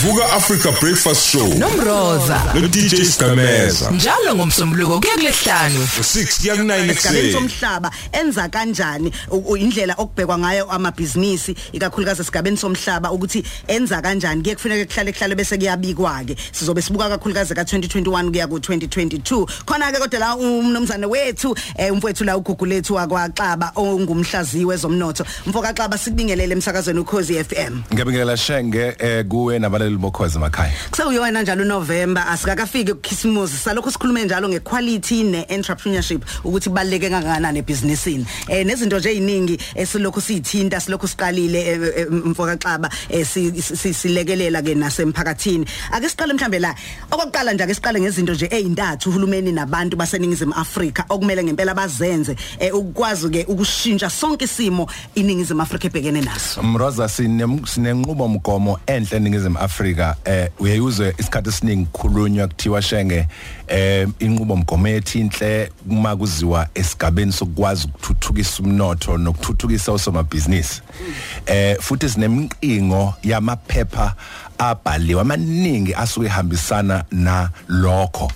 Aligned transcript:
Vuka 0.00 0.24
Africa 0.32 0.72
Breakfast 0.80 1.28
Show. 1.28 1.46
Nomroza. 1.58 2.54
No 2.54 2.68
DJ 2.68 3.04
Stameza 3.04 3.90
njalo 3.90 4.34
ngomsombuluko 4.34 5.00
kuya 5.00 5.14
kulesihlanu 5.14 5.84
6 6.00 6.40
kuya 6.40 6.54
ku9 6.54 6.90
esigabeni 6.90 6.92
ekuseni 6.92 7.32
somhlaba 7.32 7.90
enza 8.12 8.48
kanjani 8.48 9.12
indlela 9.58 9.94
okubhekwa 9.98 10.38
ngayo 10.38 10.70
amabhizinisi 10.70 11.56
ikakhulukazi 11.72 12.20
esigabeni 12.22 12.56
somhlaba 12.56 13.12
ukuthi 13.12 13.44
enza 13.68 14.02
kanjani? 14.02 14.42
Kuye 14.42 14.54
kufanele 14.54 14.84
kuhlale 14.84 15.12
kuhlale 15.12 15.34
bese 15.34 15.56
kuyabikwa 15.58 16.24
ke 16.24 16.36
sizobe 16.52 16.82
sibuka 16.82 17.08
kakhulukazi 17.08 17.54
ka 17.54 17.62
2021 17.62 18.30
kuya 18.30 18.46
ku 18.48 18.56
2022 18.56 19.46
khona 19.66 19.92
ke 19.92 19.98
kodwa 19.98 20.18
la 20.20 20.36
umnomzane 20.36 21.06
wethu 21.06 21.54
eh, 21.76 21.92
umfowethu 21.92 22.24
la 22.24 22.36
ugugu 22.36 22.66
lethu 22.66 22.98
akwaXaba 22.98 23.72
ongumhlaziwe 23.76 24.76
zomnotho 24.76 25.24
mfoka 25.46 25.74
Xaba 25.74 25.98
sikubingelele 25.98 26.54
emsakazweni 26.54 27.00
ukhozi 27.00 27.44
FM 27.44 27.82
ngiyabingelela 27.92 28.36
shenge 28.36 28.94
eh 28.98 29.24
kuwe 29.28 29.58
nabaleli 29.90 29.96
bokhozi 29.98 30.36
emakhaya 30.38 30.72
Kuseyona 30.90 31.42
njalo 31.42 31.64
November 31.64 32.24
asikakafiki 32.28 32.92
ukukhisimuzi 32.92 33.56
salokho 33.58 33.90
sikhulume 33.90 34.24
njalo 34.24 34.48
ngequality 34.48 35.22
neentrpreneurship 35.24 36.24
ukuthi 36.44 36.68
kubaleke 36.68 37.10
kangakanani 37.10 37.58
ebusinessini 37.58 38.26
eh 38.48 38.66
nezinto 38.66 38.98
nje 38.98 39.10
eziningi 39.10 39.58
esilokho 39.74 40.20
siyithinta 40.20 40.80
silokho 40.80 41.06
siqalile 41.06 41.60
eh, 41.60 41.80
eh, 41.96 42.06
mfoka 42.10 42.56
Xaba 42.56 42.90
eh, 43.10 43.26
si- 43.26 43.62
si- 43.62 43.94
silekelela 43.94 44.62
ke 44.62 44.74
nasemphakathini. 44.74 45.66
Ake 45.92 46.08
siqale 46.08 46.32
mhlambe 46.34 46.58
la 46.58 46.74
okokuqala 47.10 47.52
nje 47.52 47.64
ake 47.64 47.74
siqale 47.74 48.00
ngezinto 48.00 48.32
nje 48.34 48.48
ezintathu 48.50 49.10
uhulumeni 49.10 49.52
nabantu 49.52 49.96
baseningizimu 49.96 50.54
Afrika 50.54 51.04
okumele 51.08 51.44
ngempela 51.44 51.74
bazenze 51.74 52.36
eh, 52.58 52.74
ukwazi 52.74 53.30
ke 53.30 53.44
ukushintsha 53.48 54.10
sonke 54.10 54.44
isimo 54.44 54.86
iningizimu 55.14 55.62
Afrika 55.62 55.86
ebhekene 55.86 56.20
naso. 56.20 56.62
Mroza 56.62 57.08
sine 57.08 57.46
sinenqubo 57.66 58.28
mgomo 58.28 58.78
enhle 58.86 59.16
eningizimu 59.16 59.58
Afrika 59.58 59.79
eh 60.24 60.50
uyayuzwe 60.58 61.14
isikhathi 61.18 61.48
esiningi 61.48 61.88
khulunywa 61.92 62.48
kuthiwa 62.48 62.82
shenge 62.82 63.26
eh 63.68 64.08
inqubo 64.18 64.56
mgomo 64.56 64.88
ethinhle 64.88 65.72
uma 65.90 66.16
kuziwa 66.16 66.66
esigabeni 66.74 67.32
sokwazi 67.32 67.86
ukuthuthukisa 67.86 68.62
umnotho 68.62 69.18
nokuthuthukisa 69.18 69.92
osomabhizinisi. 69.92 70.82
Eh 71.46 71.76
futhi 71.80 72.08
sinemqingo 72.08 73.14
yamaphepha 73.22 74.14
abhaliwe 74.58 75.20
amaningi 75.20 75.94
asuke 75.94 76.26
ehambisana 76.26 77.04
na 77.10 77.50
lokho 77.68 78.32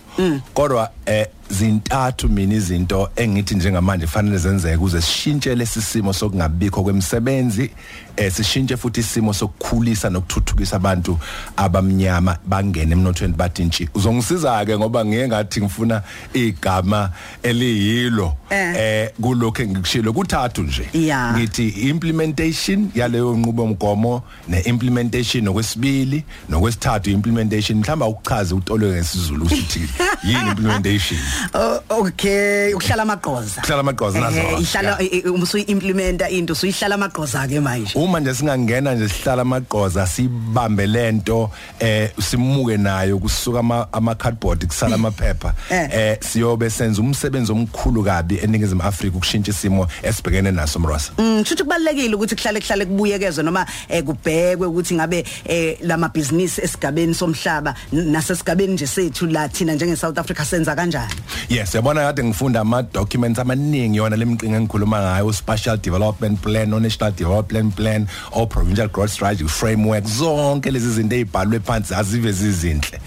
kodwa 0.54 0.90
eh 1.06 1.26
zintathu 1.58 2.28
mina 2.28 2.54
izinto 2.54 3.10
engithi 3.16 3.54
njengamanje 3.54 4.06
fanele 4.06 4.38
zenzeke 4.38 4.76
ukuze 4.76 5.02
sishintshe 5.02 5.54
lesisimo 5.54 6.12
sokungabikho 6.12 6.82
kwemisebenzi 6.82 7.70
eh 8.16 8.32
sishintshe 8.32 8.76
futhi 8.76 9.00
isimo 9.00 9.32
sokukhulisa 9.32 10.10
nokuthuthukisa 10.10 10.76
abantu 10.76 11.18
abamnyama 11.56 12.38
bangene 12.46 12.92
emnothweni 12.92 13.34
bathi 13.34 13.64
ntshi 13.64 13.88
uzongisiza 13.94 14.64
ke 14.64 14.78
ngoba 14.78 15.04
ngiye 15.04 15.28
ngathi 15.28 15.60
ngifuna 15.60 16.02
igama 16.32 17.10
eliyilo. 17.42 18.36
Eh. 18.50 18.74
eh 18.76 19.10
kulokho 19.20 19.62
engikushilo 19.62 20.12
kuthathu 20.12 20.62
nje. 20.62 20.88
Ngithi 21.32 21.68
implementation 21.68 22.90
yaleyo 22.94 23.36
nqubo 23.36 23.66
mgomo 23.66 24.22
neimplementation 24.48 25.44
nokwesibili 25.44 26.24
nokwesithathu 26.48 27.10
implementation 27.10 27.78
mhlamba 27.78 28.06
ukuchaza 28.06 28.54
utolo 28.54 28.86
ngesizulu 28.86 29.44
ukuthi 29.46 29.88
yini 30.24 30.48
implementation? 30.48 31.20
okay 31.90 32.72
ukuhlala 32.74 33.02
amagqoza 33.02 33.60
Ukuhlala 33.60 33.80
amagqoza 33.80 34.20
nazo, 34.20 34.38
Eh, 34.38 34.60
ihlala 34.60 34.98
yeah. 35.00 35.30
uma 35.34 35.44
usuyimplementa 35.44 36.28
into 36.30 36.52
usuyihlala 36.52 36.94
amagqoza 36.94 37.46
ke 37.48 37.60
manje. 37.60 37.92
Uma 37.94 38.20
nje 38.20 38.34
singangena 38.34 38.94
nje 38.94 39.08
sihlala 39.08 39.42
amagqoza 39.42 40.06
sibambe 40.06 40.86
lento 40.86 41.50
eh 41.80 42.10
simuke 42.20 42.76
nayo 42.76 43.18
kusuka 43.18 43.58
ama, 43.58 43.86
ama 43.92 44.14
cardboard 44.14 44.66
kusala 44.66 44.94
amaphepha. 44.94 45.54
Eh. 45.70 45.88
eh 45.92 46.18
siyobe 46.20 46.70
senza 46.70 47.00
umsebenzi 47.02 47.52
omkhulu 47.52 48.04
kabi 48.04 48.38
eningizimu 48.42 48.82
Afrika 48.82 49.16
ukushintsha 49.16 49.50
isimo 49.50 49.86
esibhekene 50.02 50.50
naso 50.50 50.78
mrosa 50.78 51.12
Mm 51.18 51.44
futhi 51.44 51.62
kubalekile 51.62 52.14
ukuthi 52.14 52.36
kuhlale 52.36 52.60
kuhlale 52.60 52.86
kubuyekezwe 52.86 53.44
noma 53.44 53.66
eh, 53.88 54.02
kubhekwe 54.04 54.66
ukuthi 54.66 54.94
ngabe 54.94 55.24
eh, 55.44 55.76
lama 55.82 56.08
business 56.08 56.58
esigabeni 56.58 57.14
somhlaba 57.14 57.74
n- 57.92 58.10
nasesigabeni 58.12 58.72
nje 58.74 58.86
sethu 58.86 59.26
la 59.26 59.48
thina 59.48 59.74
njenge 59.74 59.96
South 59.96 60.18
Africa 60.18 60.44
senza 60.44 60.74
kanjani. 60.74 61.12
Yes, 61.48 61.74
yabona 61.74 62.00
kade 62.00 62.24
ngifunda 62.24 62.60
ama 62.60 62.82
documents 62.82 63.38
amaningi 63.38 63.96
yona 63.98 64.16
lemqinga 64.16 64.56
engikhuluma 64.56 65.00
ngayo 65.00 65.32
special 65.32 65.76
development 65.76 66.40
plan, 66.42 66.70
no 66.70 66.78
national 66.78 67.12
development 67.12 67.74
plan, 67.76 68.06
or 68.32 68.46
provincial 68.48 68.88
growth 68.88 69.10
strategy 69.10 69.48
framework 69.48 70.04
zonke 70.04 70.70
lezi 70.70 70.90
zinto 70.92 71.16
ezibhalwe 71.16 71.60
phansi 71.60 71.94
azive 71.94 72.32
zizinhle. 72.32 73.00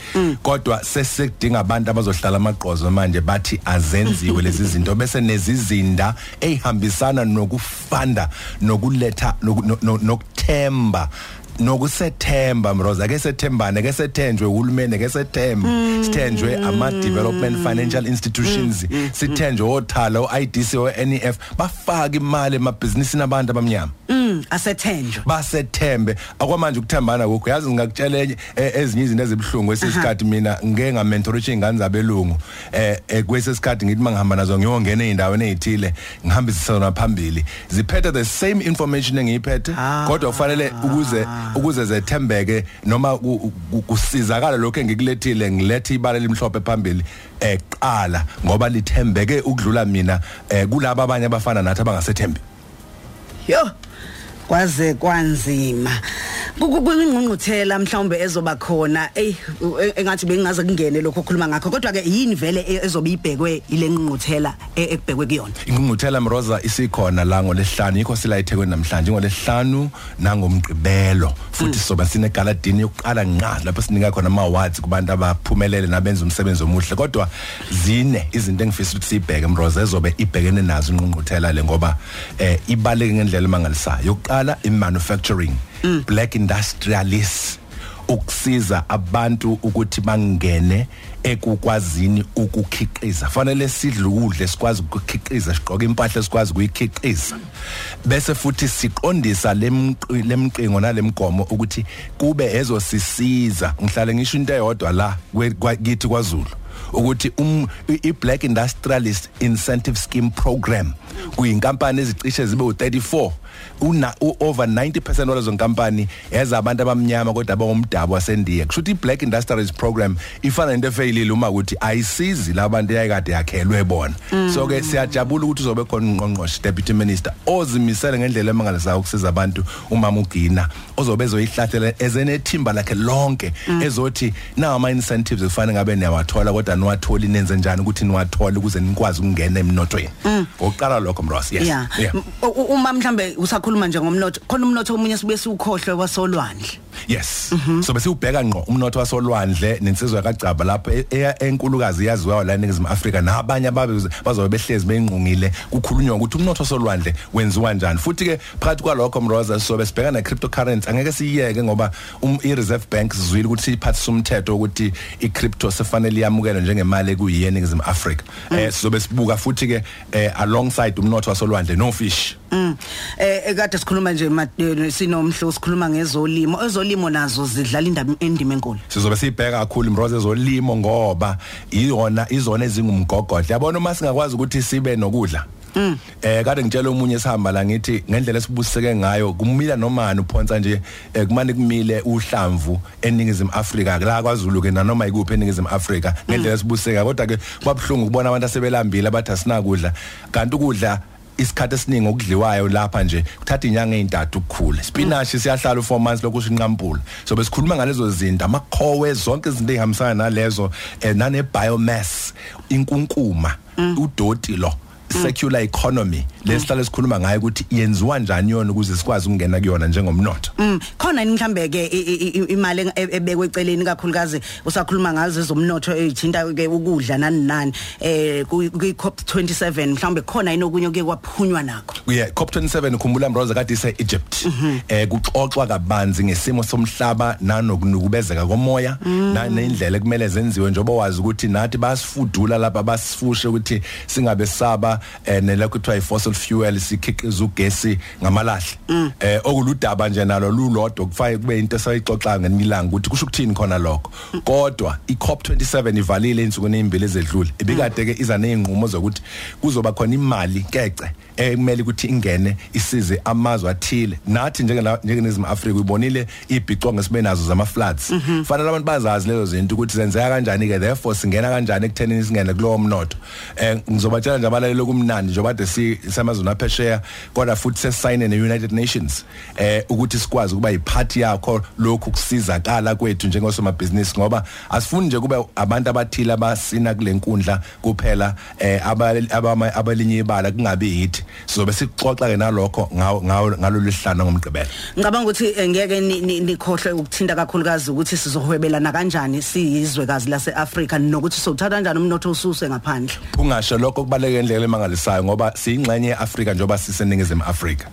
Kodwa 0.43 0.83
sesekudinga 0.83 1.59
abantu 1.59 1.91
abazohlala 1.91 2.37
amaqozo 2.37 2.91
manje 2.91 3.21
bathi 3.21 3.59
azenziwe 3.65 4.41
lezi 4.41 4.63
zinto 4.73 4.95
bese 4.95 5.21
nezizinda 5.21 6.15
ehambisana 6.41 7.25
nokufanda 7.25 8.29
nokuletha 8.61 9.33
noku- 9.43 9.65
no- 9.65 9.77
no- 9.81 9.97
nokuthemba 9.97 11.09
nokusethemba 11.59 12.73
mroza. 12.73 13.07
Ke 13.07 13.19
sethembane 13.19 13.81
ke 13.81 13.93
sethenjwe 13.93 14.47
uhulumeni 14.47 14.97
ke 14.99 15.09
sethemba 15.09 15.69
sithenjwe 16.03 16.55
ama 16.55 16.91
development 16.91 17.57
financial 17.63 18.05
institutions 18.07 18.85
sithenjwe 19.13 19.69
othala 19.69 20.19
oIDC 20.19 20.73
oNEF 20.75 21.37
bafaka 21.57 22.15
imali 22.17 22.55
emabhizinisini 22.55 23.23
abantu 23.23 23.51
abamnyama. 23.51 23.91
Mm. 24.09 24.16
Asethenjwe 24.49 25.23
basethembe 25.25 26.15
akwamanje 26.39 26.79
ukuthembana 26.79 27.27
kokho 27.27 27.49
yazi 27.49 27.71
ngakutshela 27.73 28.17
enye 28.17 28.37
eh, 28.55 28.71
ezinye 28.75 29.03
izinto 29.03 29.23
ezibhlungu 29.23 29.73
esesikhathi 29.73 30.25
mina 30.25 30.57
ngeke 30.65 30.93
ngamentorisha 30.93 31.53
ingane 31.53 31.77
zabelungu. 31.77 32.37
Eh 32.71 32.97
eh, 33.07 33.23
kwesesikhathi 33.25 33.85
ngithi 33.85 34.01
mangihamba 34.01 34.35
nazo 34.35 34.57
ngiyongena 34.57 35.03
eindaweni 35.03 35.45
ezithile 35.45 35.93
ngihambisa 36.25 36.65
sona 36.65 36.91
phambili. 36.91 37.45
Ziphethe 37.69 38.11
the 38.11 38.25
same 38.25 38.61
information 38.65 39.17
engiyiphethe 39.17 39.71
kodwa 40.07 40.31
kufanele 40.31 40.71
ukuze 40.83 41.27
ukuze 41.55 41.85
zethembeke 41.85 42.63
noma 42.85 43.17
ku- 43.17 43.51
ku- 43.71 43.81
kusizakala 43.81 44.57
lokho 44.57 44.79
engikulethile 44.79 45.51
ngilethe 45.51 45.93
ibala 45.95 46.19
limhlophe 46.19 46.59
phambili. 46.59 47.03
Eh 47.39 47.59
qala 47.79 48.25
ngoba 48.45 48.69
lithembeke 48.69 49.39
ukudlula 49.41 49.85
mina 49.85 50.19
eh 50.49 50.67
kulabo 50.67 51.01
abanye 51.01 51.25
abafana 51.25 51.61
nathi 51.61 51.81
abangasethembi 51.81 52.39
yo 53.47 53.71
kwaze 54.47 54.93
kwanzima. 54.93 55.91
Kuyingqungquthela 56.59 57.79
mhlawumbe 57.79 58.19
ezoba 58.19 58.55
khona. 58.55 59.09
Ey 59.15 59.35
u- 59.61 59.77
e- 59.79 59.93
engathi 59.95 60.25
bengaze 60.25 60.63
kungene 60.63 61.01
lokho 61.01 61.19
okhuluma 61.21 61.47
ngakho 61.47 61.69
kodwa 61.69 61.91
ke 61.91 62.01
yini 62.05 62.35
vele 62.35 62.61
e- 62.67 62.81
ezobe 62.83 63.11
ibhekwe 63.11 63.61
ile 63.69 63.89
ngqungquthela 63.89 64.53
e- 64.75 64.93
ekubhekwe 64.93 65.25
kuyona? 65.25 65.53
Ingqungquthela 65.65 66.21
mroza 66.21 66.59
isikhona 66.63 67.23
la 67.25 67.43
ngolesihlanu 67.43 67.97
yikho 67.97 68.15
sila 68.15 68.39
eThekwini 68.39 68.71
namhlanje 68.71 69.11
ngolesihlanu 69.11 69.89
nangomgqibelo. 70.19 71.33
Futhi 71.51 71.79
soba 71.79 72.05
sine 72.05 72.29
galadini 72.29 72.81
yokuqala 72.81 73.23
nqa 73.23 73.61
lapho 73.63 73.81
sinika 73.81 74.11
khona 74.11 74.27
ama 74.27 74.41
awards 74.41 74.81
kubantu 74.81 75.11
abaphumelele 75.13 75.87
nabenza 75.87 76.25
umsebenzi 76.25 76.63
omuhle. 76.63 76.95
Kodwa 76.95 77.29
zine 77.71 78.27
izinto 78.31 78.63
engifisa 78.63 78.97
ukuthi 78.97 79.07
sibheke 79.07 79.47
mroza 79.47 79.81
ezobe 79.81 80.13
ibhekene 80.17 80.61
nazo 80.61 80.93
ingqungquthela 80.93 81.53
le 81.53 81.63
ngoba 81.63 81.97
eh 82.39 82.59
ibaleke 82.67 83.13
ngendlela 83.13 83.47
emangalisayo 83.47 84.05
yokuqala 84.05 84.57
i 84.63 84.69
manufacturing 84.69 85.53
black 86.07 86.35
industrialists 86.47 87.59
ukusiza 88.07 88.83
abantu 88.89 89.53
ukuthi 89.63 90.01
bangene 90.01 90.87
ekukwazini 91.23 92.23
ukukhiqiza. 92.35 93.29
Fanele 93.29 93.69
sidle 93.69 94.03
ukudla 94.05 94.47
sikwazi 94.47 94.81
ukukhiqiza 94.81 95.53
sigqoke 95.55 95.85
impahla 95.85 96.23
sikwazi 96.23 96.51
ukuyikhiqiza. 96.51 97.35
Bese 98.05 98.35
futhi 98.35 98.67
siqondisa 98.67 99.53
lemqi- 99.53 100.23
lemqingo 100.27 100.79
nalemgomo 100.79 101.43
ukuthi 101.43 101.85
kube 102.17 102.45
ezosisiza. 102.57 103.73
Ngihlale 103.83 104.15
ngisho 104.15 104.37
into 104.37 104.53
eyodwa 104.53 104.91
la 104.91 105.17
kithi 105.83 106.07
kwaZulu 106.07 106.47
ukuthi 106.93 107.31
um 107.37 107.67
i- 107.89 107.99
i 108.03 108.11
Black 108.13 108.43
Industrialist 108.43 109.29
Incentive 109.39 109.97
Scheme 109.97 110.29
Program 110.29 110.93
kuyinkampani 111.35 112.01
ezicishe 112.01 112.45
zibe 112.45 112.63
u34 112.63 113.31
una 113.81 114.13
u- 114.21 114.35
over 114.39 114.67
90% 114.67 115.29
walezo 115.29 115.51
nkampani 115.51 116.07
ezabantu 116.31 116.83
abamnyama 116.83 117.33
kodwa 117.33 117.53
abangumdabu 117.53 118.13
wasendiya. 118.13 118.65
Kusho 118.65 118.81
ukuthi 118.81 118.91
i-black 118.91 119.21
industrialist 119.21 119.73
program 119.73 120.15
ifana 120.41 120.71
nento 120.71 120.87
efeyilile 120.87 121.31
uma 121.31 121.49
ukuthi 121.49 121.75
ayisizi 121.79 122.53
labantu 122.53 122.93
eyayikade 122.93 123.31
yakhelwe 123.31 123.83
bona. 123.83 124.13
So 124.53 124.67
ke 124.67 124.83
siyajabula 124.83 125.45
ukuthi 125.45 125.61
uzobe 125.63 125.83
khona 125.83 126.11
ungqongqoshe 126.11 126.59
deputy 126.63 126.93
minister 126.93 127.33
ozimisele 127.45 128.19
ngendlela 128.19 128.49
emangalisayo 128.49 128.99
ukusiza 128.99 129.29
abantu 129.29 129.63
umama 129.89 130.19
ugina 130.19 130.69
ozobe 130.97 131.23
ezoyihlahlela 131.25 131.93
ezenethimba 131.99 132.73
lakhe 132.73 132.95
lonke 132.95 133.53
ezothi 133.83 134.33
nawo 134.57 134.75
ama 134.75 134.91
incentives 134.91 135.43
kufanele 135.43 135.73
ngabe 135.73 135.95
niyawathola 135.95 136.53
kodwa 136.53 136.75
niwatholi 136.75 137.27
nenze 137.27 137.55
njani 137.55 137.81
ukuthi 137.81 138.05
niwathole 138.05 138.57
ukuze 138.57 138.79
nikwazi 138.79 139.19
ukungena 139.19 139.59
emnothweni. 139.59 140.09
Oqala 140.59 140.99
lokho 140.99 141.23
mros 141.23 141.51
yes. 141.51 141.63
Yeah. 141.63 141.87
Yeah. 141.99 142.15
M- 142.15 142.23
u- 142.41 142.47
u- 142.47 142.63
uma 142.73 142.93
mhlambe 142.93 143.33
usakhuluma 143.47 143.87
nje 143.87 143.99
ngomnotho 144.01 144.39
khona 144.47 144.65
umnotho 144.65 144.93
omunye 144.93 145.17
sibuye 145.17 145.37
siwukhohlwe 145.37 145.93
wasolwandle. 145.93 146.86
Yes. 147.07 147.53
So 147.81 147.93
bese 147.93 148.09
ubheka 148.09 148.43
ngqo 148.43 148.59
umnotho 148.67 148.99
wasolwandle 148.99 149.79
nensizwa 149.81 150.21
kaGcaba 150.21 150.65
lapho 150.65 150.91
e- 150.91 151.35
enkulukazi 151.39 152.05
yaziwayo 152.05 152.43
la 152.43 152.53
eNingizimu 152.53 152.87
Afrika 152.87 153.21
nabanye 153.21 153.67
ababe 153.67 154.09
bazobe 154.25 154.49
behlezi 154.49 154.85
bengqungile 154.85 155.51
kukhulunywa 155.69 156.15
ukuthi 156.15 156.37
umnotho 156.37 156.63
wasolwandle 156.63 157.13
wenziwa 157.33 157.69
kanjani 157.69 157.99
futhi 157.99 158.25
ke 158.25 158.37
phakathi 158.59 158.83
kwalokho 158.83 159.21
Mroza 159.21 159.59
sobe 159.59 159.85
sibheka 159.85 160.11
na 160.11 160.21
cryptocurrency 160.21 160.89
angeke 160.89 161.11
siyeke 161.11 161.63
ngoba 161.63 161.91
um, 162.21 162.39
i 162.43 162.55
Reserve 162.55 162.85
Bank 162.91 163.13
sizwile 163.13 163.45
ukuthi 163.45 163.73
iphathisa 163.73 164.11
umthetho 164.11 164.55
ukuthi 164.55 164.93
i 165.19 165.29
crypto 165.29 165.71
sefanele 165.71 166.21
yamukelwe 166.21 166.61
njengemali 166.61 167.15
kuyiye 167.15 167.47
eNingizimu 167.47 167.81
Afrika. 167.81 168.23
Eh 168.51 168.71
sizobe 168.71 168.99
sibuka 168.99 169.37
futhi 169.37 169.67
ke 169.67 169.83
eh, 170.11 170.41
alongside 170.41 170.99
umnotho 170.99 171.29
wasolwandle 171.29 171.75
no 171.75 171.91
fish 171.91 172.35
Mm. 172.51 172.77
Eh 173.17 173.55
kade 173.55 173.77
sikhuluma 173.77 174.13
nje 174.13 174.31
eh, 174.57 174.91
sinomhlo 174.91 175.51
sikhuluma 175.51 175.89
ngezolimo. 175.89 176.63
Ezolimo 176.63 176.96
nazo 177.09 177.45
zidlala 177.45 177.87
indaba 177.87 178.13
endima 178.19 178.53
enkulu. 178.53 178.79
sizobe 178.87 179.15
sibheka 179.15 179.59
kakhulu 179.59 179.89
imroze 179.89 180.19
zolimo 180.19 180.75
ngoba 180.77 181.37
iyona 181.71 182.25
izona 182.29 182.65
ezingumgogodla. 182.65 183.53
Yabona 183.53 183.77
uma 183.77 183.95
singakwazi 183.95 184.35
ukuthi 184.35 184.61
sibe 184.61 184.95
nokudla? 184.95 185.45
Eh 186.21 186.43
kade 186.43 186.63
ngitshela 186.63 186.89
umunye 186.89 187.15
esihamba 187.15 187.51
la 187.51 187.65
ngithi 187.65 188.03
ngendlela 188.09 188.39
esibuseke 188.39 188.95
ngayo 188.95 189.33
kumila 189.33 189.75
nomani 189.75 190.19
uphonsa 190.19 190.59
nje 190.59 190.81
eh, 191.13 191.27
kumane 191.27 191.53
kumile 191.53 192.01
uhlamvu 192.01 192.81
eningizimu 193.01 193.51
Afrika 193.53 193.99
la 193.99 194.23
kwaZulu 194.23 194.61
ke 194.61 194.71
nanoma 194.71 195.07
ikuphi 195.07 195.33
eningizimu 195.33 195.67
Afrika 195.67 196.15
ngendlela 196.29 196.55
esibuseka 196.55 197.03
kodwa 197.03 197.27
ke 197.27 197.37
kwabhlungu 197.63 198.03
ukubona 198.03 198.29
abantu 198.29 198.45
asebelambile 198.45 199.07
abathi 199.07 199.31
asinakudla. 199.31 199.93
Kanti 200.31 200.55
ukudla 200.55 201.01
isikhathi 201.37 201.75
esiningi 201.75 202.07
okudliwayo 202.07 202.67
lapha 202.67 203.03
nje 203.03 203.23
kuthatha 203.39 203.67
inyanga 203.67 203.95
ezintathu 203.95 204.39
ukukhula. 204.39 204.83
Spinach 204.83 205.27
siyahlala 205.27 205.81
u4 205.81 205.99
months 205.99 206.23
lokhu 206.23 206.41
sinqampula 206.41 207.01
so 207.25 207.35
besikhuluma 207.35 207.75
ngalezo 207.75 208.11
zinto 208.11 208.45
amakhowe 208.45 209.13
zonke 209.13 209.49
izinto 209.49 209.73
ezihambisana 209.73 210.13
nalezo 210.13 210.71
eh, 211.01 211.15
nane 211.15 211.43
biomass 211.43 212.33
inkunkuma 212.69 213.55
udoti 213.97 214.57
lo 214.57 214.73
circular 215.21 215.61
economy. 215.61 216.25
Lesihlala 216.47 216.83
sikhuluma 216.85 217.19
ngayo 217.19 217.39
ukuthi 217.39 217.65
yenziwa 217.71 218.15
kanjani 218.17 218.51
yona 218.51 218.71
ukuze 218.71 218.95
sikwazi 218.95 219.27
ukungena 219.27 219.59
kuyona 219.59 219.87
njengomnotho? 219.87 220.51
Mm 220.57 220.79
khona 220.97 221.21
yini 221.21 221.33
mhlambe 221.33 221.69
ke 221.69 221.85
i- 221.85 222.01
i- 222.01 222.27
i- 222.39 222.53
imali 222.53 222.83
eng- 222.83 222.91
e- 222.95 223.15
ebekwe 223.15 223.45
eceleni 223.47 223.85
kakhulukazi 223.85 224.41
usakhuluma 224.65 225.13
ngazo 225.13 225.39
ezomnotho 225.41 225.95
ezithinta 225.97 226.53
ke 226.53 226.67
ukudla 226.67 227.17
nani 227.17 227.41
nani 227.41 227.71
eh 227.99 228.45
ku 228.45 228.63
COP 228.97 229.21
27 229.25 229.87
mhlambe 229.93 230.21
khona 230.21 230.51
yini 230.51 230.63
okunye 230.63 230.89
kuye 230.89 231.03
kwaphunywa 231.03 231.63
nakho. 231.63 232.11
yeah 232.11 232.29
COP27 232.29 232.95
ukhumbula 232.95 233.29
Mroza 233.29 233.53
kade 233.53 233.73
ise 233.73 233.95
Egypt. 233.97 234.45
Eh 234.87 235.07
kuxoxwa 235.07 235.67
kabanzi 235.67 236.23
ngesimo 236.23 236.63
somhlaba 236.63 237.37
nanokunukubezeka 237.41 238.45
komoya 238.45 238.97
nanendlela 239.33 239.97
ekumele 239.97 240.27
zenziwe 240.27 240.71
njengoba 240.71 240.93
wazi 240.93 241.19
ukuthi 241.19 241.47
nathi 241.47 241.77
basifudula 241.77 242.57
lapha 242.57 242.83
basifushe 242.83 243.47
ukuthi 243.47 243.81
singabe 244.07 244.45
saba 244.45 244.99
eh 245.25 245.43
nelokho 245.43 245.79
kuthiwa 245.79 246.01
fossil 246.01 246.33
fuel 246.37 246.79
sikhiqiza 246.79 247.43
ugesi 247.43 247.97
ngamalahle. 248.21 248.77
Eh 249.19 249.39
okuludaba 249.43 250.09
nje 250.09 250.25
nalo 250.25 250.51
lulodwa 250.51 251.05
kufaye 251.05 251.37
kube 251.37 251.59
into 251.59 251.75
esayixoxa 251.75 252.39
ngenilanga 252.39 252.87
ukuthi 252.87 253.09
kusho 253.09 253.25
ukuthini 253.25 253.53
khona 253.53 253.77
lokho. 253.77 254.11
Kodwa 254.43 254.97
iCOP27 255.07 255.97
ivalile 255.97 256.43
insuku 256.43 256.67
ezimbili 256.67 257.05
ezedlule. 257.05 257.51
Ibikade 257.59 258.05
ke 258.05 258.15
iza 258.21 258.37
nezinqumo 258.37 258.87
zokuthi 258.87 259.21
kuzoba 259.61 259.91
khona 259.91 260.15
imali 260.15 260.65
kece 260.71 261.11
ekumele 261.37 261.81
ukuthi 261.81 262.07
ingene 262.07 262.57
isize 262.73 263.21
amazwe 263.25 263.69
athile. 263.69 264.19
Nathi 264.27 264.63
njengela 264.63 264.99
njengeNingizimu 265.03 265.47
Afrika 265.47 265.75
uyibonile 265.75 266.27
ibhicongo 266.49 267.03
sibe 267.03 267.21
nazo 267.21 267.45
zama 267.45 267.65
floods 267.65 268.13
fanele 268.43 268.69
abantu 268.69 268.85
bazazi 268.85 269.27
lezo 269.27 269.45
zinto 269.45 269.75
ukuthi 269.75 269.97
zenzeka 269.97 270.29
kanjani 270.29 270.67
ke 270.67 270.79
therefore 270.79 271.15
singena 271.15 271.49
kanjani 271.49 271.85
ekuthenini 271.85 272.23
singene 272.23 272.53
kulowo 272.53 272.77
mnotho. 272.77 273.17
Eh 273.55 273.77
ngizobatshela 273.91 274.37
nje 274.37 274.47
abalaleli 274.47 274.85
kumnandi 274.85 275.31
njengoba 275.31 275.53
de 275.53 275.65
si 275.65 275.99
samazwe 276.17 276.49
aphesheya 276.51 277.01
kodwa 277.33 277.55
futhi 277.55 277.79
sesayine 277.79 278.27
neUnited 278.27 278.71
Nations 278.71 279.25
eh 279.57 279.83
ukuthi 279.89 280.19
sikwazi 280.19 280.53
ukuba 280.53 280.69
yiphathi 280.69 281.19
yakho. 281.21 281.61
Lokhu 281.77 282.11
kusizakala 282.11 282.95
kwethu 282.95 283.27
njengosomabhizinisi 283.27 284.19
ngoba 284.19 284.43
asifuni 284.69 285.07
nje 285.07 285.19
kube 285.19 285.35
abantu 285.55 285.89
abathile 285.89 286.33
abasina 286.33 286.93
kulenkundla 286.95 287.61
kuphela 287.81 288.35
eh 288.59 288.81
abali- 288.87 289.29
abama- 289.29 289.73
abalinye 289.75 290.17
ibala 290.17 290.51
kungabi 290.51 290.87
yithi 291.01 291.23
sizobe 291.45 291.73
sixoxa 291.73 292.27
ke 292.27 292.37
nalokho 292.37 292.89
ngawo 292.95 293.21
ngawo 293.23 293.51
ngalolu 293.51 293.91
hlanu 293.91 294.23
ngomgqibelo 294.23 294.67
Ngicabanga 294.97 295.23
ukuthi 295.29 295.45
eh, 295.57 295.69
ngeke 295.69 295.99
ni- 296.01 296.21
ni- 296.21 296.39
nikhohle 296.39 296.91
ukuthinta 296.91 297.35
kakhulukazi 297.35 297.91
ukuthi 297.91 298.17
sizohwebelana 298.17 298.91
kanjani 298.91 299.41
siyizwekazi 299.41 300.29
laseAfrika 300.29 300.97
nokuthi 300.99 301.39
sothatha 301.41 301.69
kanjani 301.75 301.99
umnotho 301.99 302.31
ususe 302.31 302.69
ngaphandle. 302.69 303.15
ungasho 303.37 303.77
lokho 303.77 304.03
kubaleka 304.03 304.39
indlela 304.39 304.65
emangalisayo 304.65 305.23
ngoba 305.23 305.51
siyingxenye 305.55 306.06
yeAfrika 306.07 306.53
njengoba 306.53 306.77
siseningizimu 306.77 307.43
Afrika. 307.43 307.87